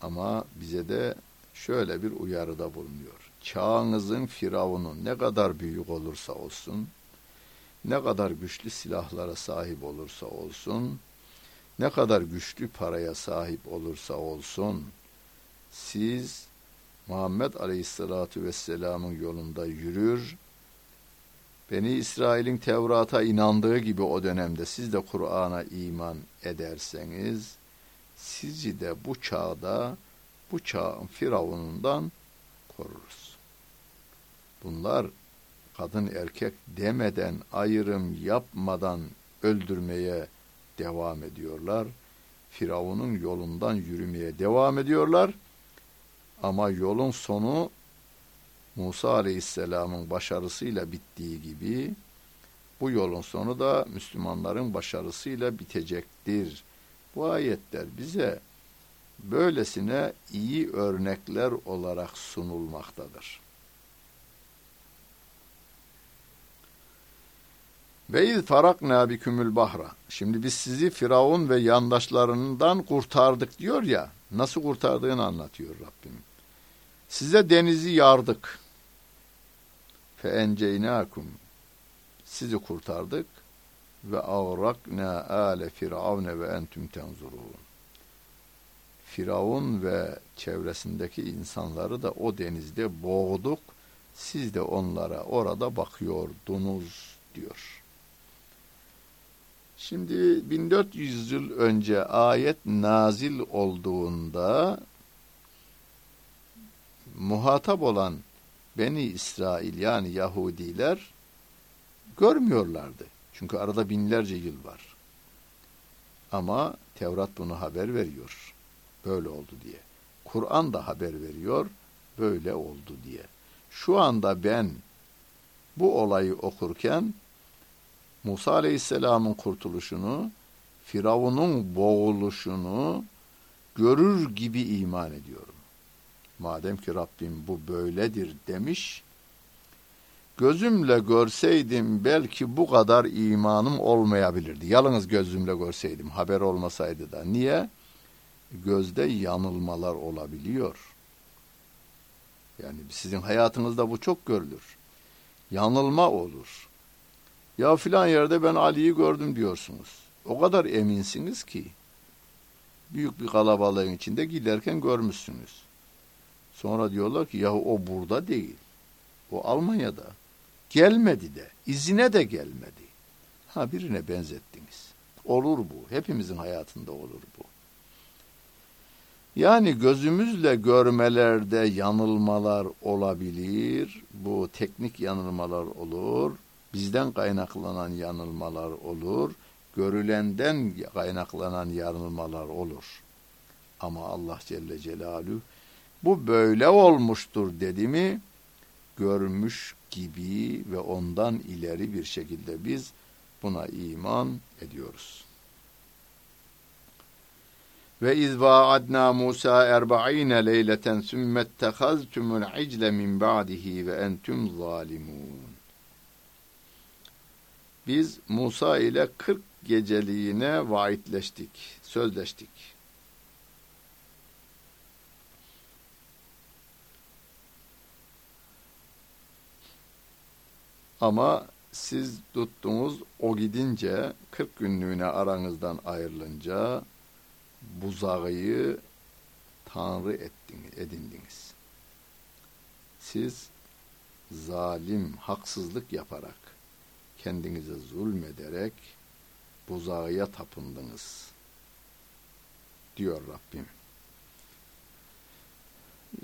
ama 0.01 0.45
bize 0.55 0.89
de 0.89 1.15
şöyle 1.53 2.03
bir 2.03 2.11
uyarıda 2.11 2.73
bulunuyor. 2.73 3.26
Çağınızın 3.41 4.25
firavunu 4.25 5.03
ne 5.03 5.17
kadar 5.17 5.59
büyük 5.59 5.89
olursa 5.89 6.33
olsun, 6.33 6.87
ne 7.85 8.03
kadar 8.03 8.31
güçlü 8.31 8.69
silahlara 8.69 9.35
sahip 9.35 9.83
olursa 9.83 10.25
olsun, 10.25 10.99
ne 11.79 11.89
kadar 11.89 12.21
güçlü 12.21 12.67
paraya 12.67 13.15
sahip 13.15 13.67
olursa 13.67 14.13
olsun, 14.13 14.85
siz 15.71 16.47
Muhammed 17.07 17.53
Aleyhisselatü 17.53 18.43
Vesselam'ın 18.43 19.21
yolunda 19.21 19.65
yürür, 19.65 20.37
Beni 21.71 21.91
İsrail'in 21.91 22.57
Tevrat'a 22.57 23.23
inandığı 23.23 23.77
gibi 23.77 24.01
o 24.01 24.23
dönemde 24.23 24.65
siz 24.65 24.93
de 24.93 24.99
Kur'an'a 24.99 25.63
iman 25.63 26.17
ederseniz, 26.43 27.55
sizi 28.15 28.79
de 28.79 29.05
bu 29.05 29.21
çağda, 29.21 29.97
bu 30.51 30.59
çağın 30.59 31.07
firavunundan 31.07 32.11
koruruz. 32.77 33.26
Bunlar 34.63 35.05
kadın 35.77 36.07
erkek 36.07 36.53
demeden, 36.67 37.35
ayrım 37.53 38.23
yapmadan 38.23 39.01
öldürmeye 39.43 40.27
devam 40.77 41.23
ediyorlar. 41.23 41.87
Firavun'un 42.49 43.19
yolundan 43.19 43.73
yürümeye 43.73 44.39
devam 44.39 44.77
ediyorlar. 44.77 45.33
Ama 46.43 46.69
yolun 46.69 47.11
sonu 47.11 47.69
Musa 48.75 49.13
Aleyhisselam'ın 49.13 50.09
başarısıyla 50.09 50.91
bittiği 50.91 51.41
gibi 51.41 51.93
bu 52.81 52.91
yolun 52.91 53.21
sonu 53.21 53.59
da 53.59 53.85
Müslümanların 53.93 54.73
başarısıyla 54.73 55.59
bitecektir. 55.59 56.63
Bu 57.15 57.31
ayetler 57.31 57.85
bize 57.97 58.39
böylesine 59.19 60.13
iyi 60.33 60.69
örnekler 60.69 61.53
olarak 61.65 62.17
sunulmaktadır. 62.17 63.46
Ve 68.09 68.29
iz 68.29 68.41
farakna 68.41 69.09
bikümül 69.09 69.55
bahra. 69.55 69.91
Şimdi 70.09 70.43
biz 70.43 70.53
sizi 70.53 70.89
Firavun 70.89 71.49
ve 71.49 71.59
yandaşlarından 71.59 72.83
kurtardık 72.83 73.59
diyor 73.59 73.83
ya. 73.83 74.09
Nasıl 74.31 74.61
kurtardığını 74.61 75.25
anlatıyor 75.25 75.75
Rabbim. 75.75 76.17
Size 77.09 77.49
denizi 77.49 77.89
yardık 77.89 78.59
fe 80.17 80.29
enceynakum 80.29 81.25
sizi 82.25 82.57
kurtardık 82.57 83.25
ve 84.03 84.19
avrakna 84.19 85.23
ale 85.23 85.69
firavne 85.69 86.39
ve 86.39 86.47
entüm 86.47 86.87
tenzurun. 86.87 87.41
Firavun 89.05 89.81
ve 89.83 90.19
çevresindeki 90.35 91.21
insanları 91.23 92.03
da 92.03 92.11
o 92.11 92.37
denizde 92.37 93.03
boğduk. 93.03 93.59
Siz 94.13 94.53
de 94.53 94.61
onlara 94.61 95.23
orada 95.23 95.75
bakıyordunuz 95.75 97.17
diyor. 97.35 97.83
Şimdi 99.77 100.49
1400 100.49 101.31
yıl 101.31 101.51
önce 101.51 102.05
ayet 102.05 102.57
nazil 102.65 103.39
olduğunda 103.39 104.79
muhatap 107.17 107.81
olan 107.81 108.15
Beni 108.77 109.01
İsrail 109.01 109.77
yani 109.77 110.09
Yahudiler 110.09 111.13
görmüyorlardı. 112.17 113.05
Çünkü 113.33 113.57
arada 113.57 113.89
binlerce 113.89 114.35
yıl 114.35 114.65
var. 114.65 114.95
Ama 116.31 116.73
Tevrat 116.95 117.29
bunu 117.37 117.61
haber 117.61 117.95
veriyor. 117.95 118.53
Böyle 119.05 119.29
oldu 119.29 119.51
diye. 119.63 119.79
Kur'an 120.25 120.73
da 120.73 120.87
haber 120.87 121.21
veriyor. 121.21 121.67
Böyle 122.19 122.53
oldu 122.53 122.95
diye. 123.05 123.23
Şu 123.71 123.99
anda 123.99 124.43
ben 124.43 124.71
bu 125.77 126.01
olayı 126.01 126.33
okurken 126.33 127.13
Musa 128.23 128.53
Aleyhisselam'ın 128.53 129.33
kurtuluşunu, 129.33 130.31
Firavun'un 130.85 131.75
boğuluşunu 131.75 133.03
görür 133.75 134.35
gibi 134.35 134.61
iman 134.61 135.13
ediyorum. 135.13 135.55
Madem 136.39 136.77
ki 136.77 136.95
Rabbim 136.95 137.43
bu 137.47 137.59
böyledir 137.67 138.35
demiş, 138.47 139.03
gözümle 140.37 140.99
görseydim 140.99 142.05
belki 142.05 142.57
bu 142.57 142.69
kadar 142.69 143.05
imanım 143.05 143.79
olmayabilirdi. 143.79 144.65
Yalnız 144.67 145.07
gözümle 145.07 145.55
görseydim, 145.55 146.09
haber 146.09 146.41
olmasaydı 146.41 147.11
da. 147.11 147.23
Niye? 147.23 147.69
Gözde 148.51 149.03
yanılmalar 149.03 149.93
olabiliyor. 149.93 150.93
Yani 152.63 152.77
sizin 152.89 153.21
hayatınızda 153.21 153.89
bu 153.89 153.97
çok 153.97 154.25
görülür. 154.25 154.77
Yanılma 155.51 156.09
olur. 156.09 156.67
Ya 157.57 157.75
filan 157.75 158.07
yerde 158.07 158.43
ben 158.43 158.55
Ali'yi 158.55 158.95
gördüm 158.95 159.35
diyorsunuz. 159.35 159.99
O 160.25 160.39
kadar 160.39 160.65
eminsiniz 160.65 161.43
ki 161.43 161.65
büyük 162.89 163.21
bir 163.21 163.27
kalabalığın 163.27 163.91
içinde 163.91 164.25
giderken 164.25 164.81
görmüşsünüz. 164.81 165.61
Sonra 166.53 166.91
diyorlar 166.91 167.25
ki 167.25 167.37
yahu 167.37 167.73
o 167.73 167.87
burada 167.87 168.27
değil. 168.27 168.55
O 169.31 169.47
Almanya'da. 169.47 170.05
Gelmedi 170.69 171.35
de. 171.35 171.47
izine 171.67 172.13
de 172.13 172.23
gelmedi. 172.23 172.87
Ha 173.47 173.71
birine 173.71 174.07
benzettiniz. 174.07 174.87
Olur 175.25 175.57
bu. 175.57 175.95
Hepimizin 175.95 176.37
hayatında 176.37 176.91
olur 176.91 177.21
bu. 177.37 177.43
Yani 179.35 179.79
gözümüzle 179.79 180.55
görmelerde 180.55 181.57
yanılmalar 181.57 182.67
olabilir. 182.81 184.03
Bu 184.13 184.49
teknik 184.53 184.99
yanılmalar 184.99 185.63
olur. 185.63 186.31
Bizden 186.73 187.11
kaynaklanan 187.11 187.89
yanılmalar 187.89 188.71
olur. 188.71 189.31
Görülenden 189.75 190.73
kaynaklanan 190.93 191.69
yanılmalar 191.69 192.45
olur. 192.45 193.03
Ama 193.79 194.05
Allah 194.05 194.39
Celle 194.45 194.79
Celaluhu 194.79 195.41
bu 196.03 196.27
böyle 196.27 196.67
olmuştur 196.67 197.59
dedi 197.59 197.87
mi 197.87 198.21
görmüş 198.97 199.75
gibi 199.91 200.63
ve 200.71 200.77
ondan 200.77 201.35
ileri 201.35 201.93
bir 201.93 202.03
şekilde 202.03 202.65
biz 202.65 202.91
buna 203.43 203.65
iman 203.65 204.39
ediyoruz. 204.61 205.23
Ve 208.01 208.15
iz 208.15 208.39
vaadna 208.39 209.13
Musa 209.13 209.65
erba'ine 209.65 210.45
leyleten 210.45 211.01
sümmettehaztumul 211.01 212.59
icle 212.59 212.91
min 212.91 213.21
ba'dihi 213.21 213.87
ve 213.87 213.93
entüm 213.93 214.57
zalimun. 214.57 215.56
Biz 217.87 218.19
Musa 218.27 218.77
ile 218.77 219.09
40 219.17 219.41
geceliğine 219.63 220.69
vaitleştik, 220.69 221.79
sözleştik. 221.83 222.49
Ama 231.01 231.47
siz 231.71 232.19
tuttunuz 232.33 232.99
o 233.19 233.37
gidince 233.37 234.13
40 234.31 234.59
günlüğüne 234.59 235.05
aranızdan 235.05 235.79
ayrılınca 235.85 236.83
buzağıyı 237.61 238.79
tanrı 239.65 240.13
ettiniz, 240.13 240.77
edindiniz. 240.77 241.53
Siz 242.99 243.49
zalim, 244.31 245.13
haksızlık 245.17 245.93
yaparak, 245.93 246.46
kendinize 247.27 247.73
zulmederek 247.73 248.73
buzağıya 249.69 250.25
tapındınız 250.25 251.31
diyor 252.97 253.21
Rabbim. 253.21 253.65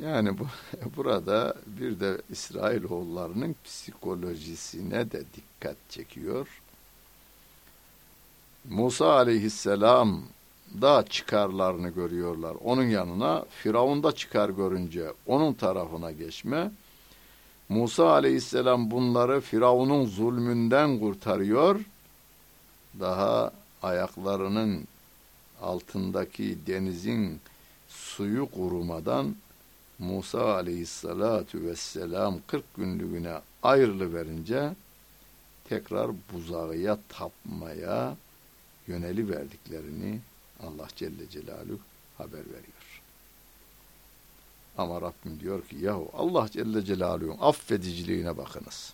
Yani 0.02 0.40
bu, 0.40 0.48
burada 0.98 1.56
bir 1.68 2.00
de 2.00 2.22
İsrailoğullarının 2.30 3.56
psikolojisine 3.66 5.12
de 5.12 5.24
dikkat 5.36 5.76
çekiyor. 5.90 6.62
Musa 8.70 9.14
aleyhisselam 9.14 10.24
da 10.82 11.06
çıkarlarını 11.10 11.90
görüyorlar. 11.90 12.56
Onun 12.64 12.84
yanına 12.84 13.46
Firavun 13.50 14.04
da 14.04 14.12
çıkar 14.12 14.50
görünce 14.50 15.14
onun 15.26 15.54
tarafına 15.54 16.12
geçme. 16.12 16.72
Musa 17.70 18.12
aleyhisselam 18.12 18.92
bunları 18.92 19.42
Firavun'un 19.42 20.06
zulmünden 20.06 21.00
kurtarıyor. 21.00 21.80
Daha 23.00 23.52
ayaklarının 23.84 24.88
altındaki 25.62 26.58
denizin 26.68 27.40
suyu 27.88 28.52
kurumadan 28.52 29.36
Musa 30.00 30.54
aleyhissalatu 30.54 31.62
vesselam 31.62 32.40
40 32.48 32.76
günlüğüne 32.78 33.34
ayrılı 33.64 34.14
verince 34.14 34.76
tekrar 35.70 36.12
buzağıya 36.34 36.98
tapmaya 37.10 38.16
yöneli 38.88 39.30
verdiklerini 39.30 40.20
Allah 40.64 40.88
Celle 40.96 41.30
Celaluhu 41.30 41.80
haber 42.18 42.46
veriyor. 42.46 42.73
Ama 44.78 45.02
Rabbim 45.02 45.40
diyor 45.40 45.68
ki 45.68 45.76
yahu 45.76 46.12
Allah 46.14 46.50
Celle 46.52 46.86
Celaluhu'nun 46.86 47.38
affediciliğine 47.42 48.38
bakınız. 48.38 48.94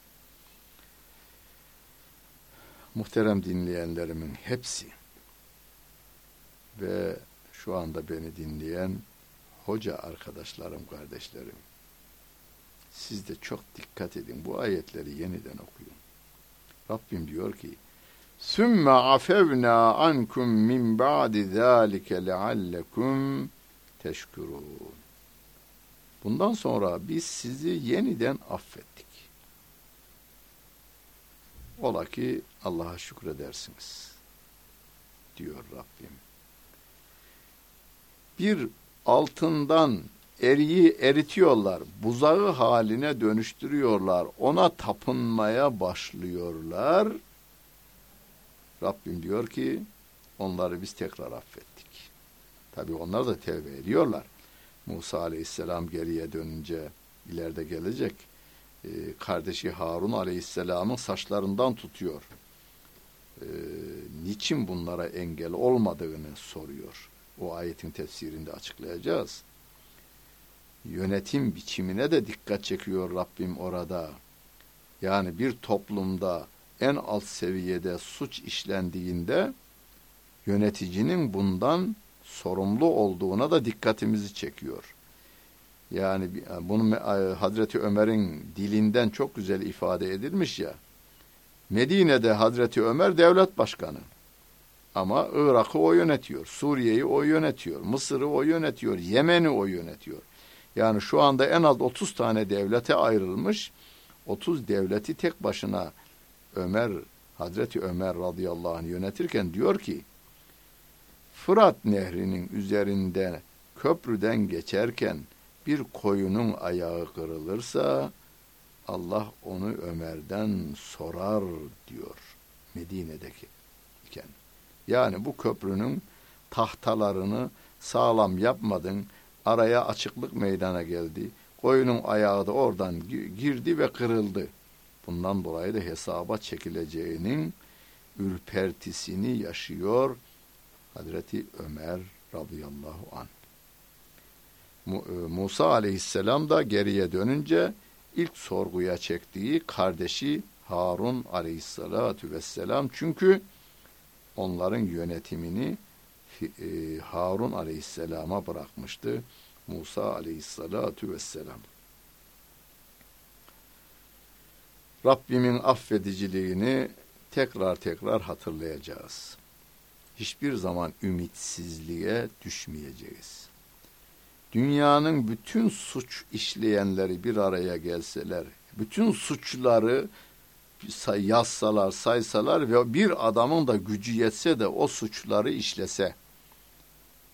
Muhterem 2.95 3.43
dinleyenlerimin 3.43 4.33
hepsi 4.33 4.87
ve 6.81 7.19
şu 7.53 7.75
anda 7.75 8.09
beni 8.09 8.35
dinleyen 8.35 8.99
hoca 9.65 9.95
arkadaşlarım, 9.95 10.87
kardeşlerim. 10.87 11.55
Siz 12.91 13.27
de 13.27 13.35
çok 13.35 13.59
dikkat 13.75 14.17
edin. 14.17 14.45
Bu 14.45 14.59
ayetleri 14.59 15.09
yeniden 15.09 15.57
okuyun. 15.57 15.93
Rabbim 16.91 17.27
diyor 17.27 17.53
ki 17.53 17.75
Sümme 18.39 18.91
afevna 18.91 19.93
ankum 19.93 20.49
min 20.49 20.99
ba'di 20.99 21.45
zâlike 21.45 22.25
leallekum 22.25 23.49
teşkurun. 24.03 24.63
Bundan 26.23 26.53
sonra 26.53 27.07
biz 27.07 27.23
sizi 27.23 27.69
yeniden 27.69 28.39
affettik. 28.49 29.05
Ola 31.81 32.05
ki 32.05 32.41
Allah'a 32.63 32.97
şükredersiniz 32.97 34.11
diyor 35.37 35.63
Rabbim. 35.71 36.15
Bir 38.39 38.67
altından 39.05 39.99
eriyi 40.41 40.97
eritiyorlar, 40.99 41.83
buzağı 42.03 42.49
haline 42.49 43.21
dönüştürüyorlar, 43.21 44.27
ona 44.39 44.69
tapınmaya 44.69 45.79
başlıyorlar. 45.79 47.07
Rabbim 48.83 49.23
diyor 49.23 49.47
ki 49.47 49.83
onları 50.39 50.81
biz 50.81 50.93
tekrar 50.93 51.31
affettik. 51.31 52.09
Tabi 52.75 52.93
onlar 52.93 53.27
da 53.27 53.39
tevbe 53.39 53.77
ediyorlar. 53.77 54.23
Musa 54.85 55.21
aleyhisselam 55.21 55.89
geriye 55.89 56.31
dönünce 56.31 56.89
ileride 57.31 57.63
gelecek 57.63 58.13
e, 58.85 58.89
kardeşi 59.19 59.71
Harun 59.71 60.11
aleyhisselamın 60.11 60.95
saçlarından 60.95 61.75
tutuyor. 61.75 62.21
E, 63.41 63.47
niçin 64.23 64.67
bunlara 64.67 65.07
engel 65.07 65.53
olmadığını 65.53 66.35
soruyor. 66.35 67.09
O 67.41 67.53
ayetin 67.53 67.91
tefsirinde 67.91 68.51
açıklayacağız. 68.51 69.43
Yönetim 70.85 71.55
biçimine 71.55 72.11
de 72.11 72.27
dikkat 72.27 72.63
çekiyor 72.63 73.15
Rabbim 73.15 73.57
orada. 73.57 74.11
Yani 75.01 75.39
bir 75.39 75.51
toplumda 75.51 76.47
en 76.81 76.95
alt 76.95 77.23
seviyede 77.23 77.97
suç 77.97 78.39
işlendiğinde 78.39 79.53
yöneticinin 80.45 81.33
bundan 81.33 81.95
sorumlu 82.29 82.85
olduğuna 82.85 83.51
da 83.51 83.65
dikkatimizi 83.65 84.33
çekiyor. 84.33 84.95
Yani 85.91 86.29
bunun 86.61 86.91
Hazreti 87.35 87.79
Ömer'in 87.79 88.45
dilinden 88.55 89.09
çok 89.09 89.35
güzel 89.35 89.61
ifade 89.61 90.13
edilmiş 90.13 90.59
ya. 90.59 90.73
Medine'de 91.69 92.31
Hazreti 92.31 92.83
Ömer 92.83 93.17
devlet 93.17 93.57
başkanı. 93.57 93.97
Ama 94.95 95.27
Irak'ı 95.33 95.79
o 95.79 95.93
yönetiyor, 95.93 96.45
Suriye'yi 96.45 97.05
o 97.05 97.23
yönetiyor, 97.23 97.81
Mısır'ı 97.81 98.27
o 98.27 98.41
yönetiyor, 98.41 98.97
Yemen'i 98.97 99.49
o 99.49 99.65
yönetiyor. 99.65 100.17
Yani 100.75 101.01
şu 101.01 101.21
anda 101.21 101.45
en 101.45 101.63
az 101.63 101.81
30 101.81 102.13
tane 102.13 102.49
devlete 102.49 102.95
ayrılmış, 102.95 103.71
30 104.25 104.67
devleti 104.67 105.13
tek 105.13 105.43
başına 105.43 105.91
Ömer, 106.55 106.91
Hazreti 107.37 107.81
Ömer 107.81 108.15
radıyallahu 108.15 108.75
anh 108.75 108.87
yönetirken 108.87 109.53
diyor 109.53 109.79
ki, 109.79 110.01
Fırat 111.45 111.85
nehrinin 111.85 112.49
üzerinde 112.53 113.41
köprüden 113.79 114.47
geçerken 114.47 115.17
bir 115.67 115.83
koyunun 115.83 116.53
ayağı 116.61 117.13
kırılırsa 117.13 118.11
Allah 118.87 119.27
onu 119.43 119.73
Ömer'den 119.73 120.75
sorar 120.75 121.43
diyor 121.87 122.17
Medine'deki 122.75 123.47
iken. 124.07 124.25
Yani 124.87 125.25
bu 125.25 125.37
köprünün 125.37 126.01
tahtalarını 126.49 127.49
sağlam 127.79 128.37
yapmadın, 128.37 129.05
araya 129.45 129.85
açıklık 129.85 130.33
meydana 130.33 130.83
geldi. 130.83 131.29
Koyunun 131.61 132.01
ayağı 132.03 132.47
da 132.47 132.51
oradan 132.51 132.99
girdi 133.39 133.77
ve 133.77 133.91
kırıldı. 133.91 134.47
Bundan 135.07 135.43
dolayı 135.43 135.73
da 135.73 135.79
hesaba 135.79 136.37
çekileceğinin 136.37 137.53
ürpertisini 138.19 139.37
yaşıyor 139.37 140.15
Hazreti 140.99 141.45
Ömer 141.59 141.99
radıyallahu 142.33 143.05
an. 143.11 143.27
E, 144.87 145.11
Musa 145.11 145.71
aleyhisselam 145.71 146.49
da 146.49 146.61
geriye 146.61 147.11
dönünce 147.11 147.73
ilk 148.15 148.37
sorguya 148.37 148.97
çektiği 148.97 149.59
kardeşi 149.59 150.41
Harun 150.65 151.25
aleyhissalatu 151.31 152.31
vesselam 152.31 152.89
çünkü 152.93 153.41
onların 154.37 154.79
yönetimini 154.79 155.77
e, 156.41 156.47
Harun 157.03 157.51
aleyhisselama 157.51 158.47
bırakmıştı 158.47 159.23
Musa 159.67 160.13
aleyhissalatu 160.15 161.11
vesselam. 161.11 161.59
Rabbimin 165.05 165.59
affediciliğini 165.63 166.89
tekrar 167.31 167.75
tekrar 167.75 168.21
hatırlayacağız. 168.21 169.38
Hiçbir 170.19 170.55
zaman 170.55 170.93
ümitsizliğe 171.03 172.27
düşmeyeceğiz. 172.45 173.49
Dünyanın 174.51 175.27
bütün 175.27 175.69
suç 175.69 176.23
işleyenleri 176.31 177.23
bir 177.23 177.37
araya 177.37 177.77
gelseler, 177.77 178.43
bütün 178.77 179.11
suçları 179.11 180.07
yazsalar, 181.17 181.91
saysalar 181.91 182.71
ve 182.71 182.93
bir 182.93 183.27
adamın 183.27 183.67
da 183.67 183.75
gücü 183.75 184.13
yetse 184.13 184.59
de 184.59 184.67
o 184.67 184.87
suçları 184.87 185.51
işlese, 185.51 186.15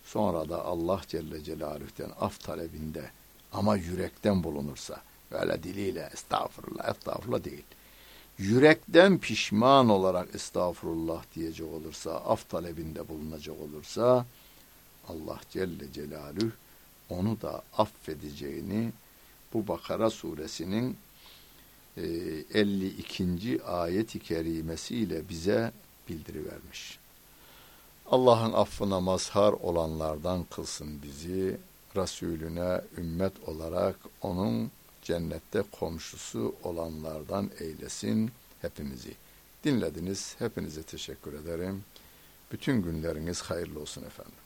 sonra 0.05 0.49
da 0.49 0.65
Allah 0.65 1.01
Celle 1.07 1.43
Celaluhu'den 1.43 2.11
af 2.19 2.39
talebinde 2.39 3.09
ama 3.53 3.75
yürekten 3.75 4.43
bulunursa, 4.43 5.01
böyle 5.31 5.63
diliyle 5.63 6.09
estağfurullah, 6.13 6.89
estağfurullah 6.89 7.43
değil. 7.43 7.63
Yürekten 8.37 9.17
pişman 9.17 9.89
olarak 9.89 10.35
estağfurullah 10.35 11.23
diyecek 11.35 11.67
olursa, 11.67 12.11
af 12.11 12.49
talebinde 12.49 13.09
bulunacak 13.09 13.55
olursa, 13.61 14.25
Allah 15.07 15.39
Celle 15.51 15.93
Celaluhu 15.93 16.51
onu 17.09 17.41
da 17.41 17.63
affedeceğini 17.77 18.91
bu 19.53 19.67
Bakara 19.67 20.09
suresinin 20.09 20.97
52. 21.97 23.23
E, 23.23 23.61
ayet-i 23.61 24.19
kerimesiyle 24.19 25.29
bize 25.29 25.71
bildirivermiş. 26.09 26.99
Allah'ın 28.05 28.53
affına 28.53 28.99
mazhar 28.99 29.53
olanlardan 29.53 30.43
kılsın 30.43 31.01
bizi, 31.03 31.57
Resulüne 31.95 32.81
ümmet 32.97 33.33
olarak 33.49 33.95
onun 34.21 34.71
cennette 35.05 35.63
komşusu 35.71 36.55
olanlardan 36.63 37.51
eylesin 37.59 38.31
hepimizi. 38.61 39.13
Dinlediniz, 39.63 40.35
hepinize 40.39 40.83
teşekkür 40.83 41.33
ederim. 41.33 41.83
Bütün 42.51 42.81
günleriniz 42.81 43.41
hayırlı 43.41 43.79
olsun 43.79 44.03
efendim. 44.03 44.44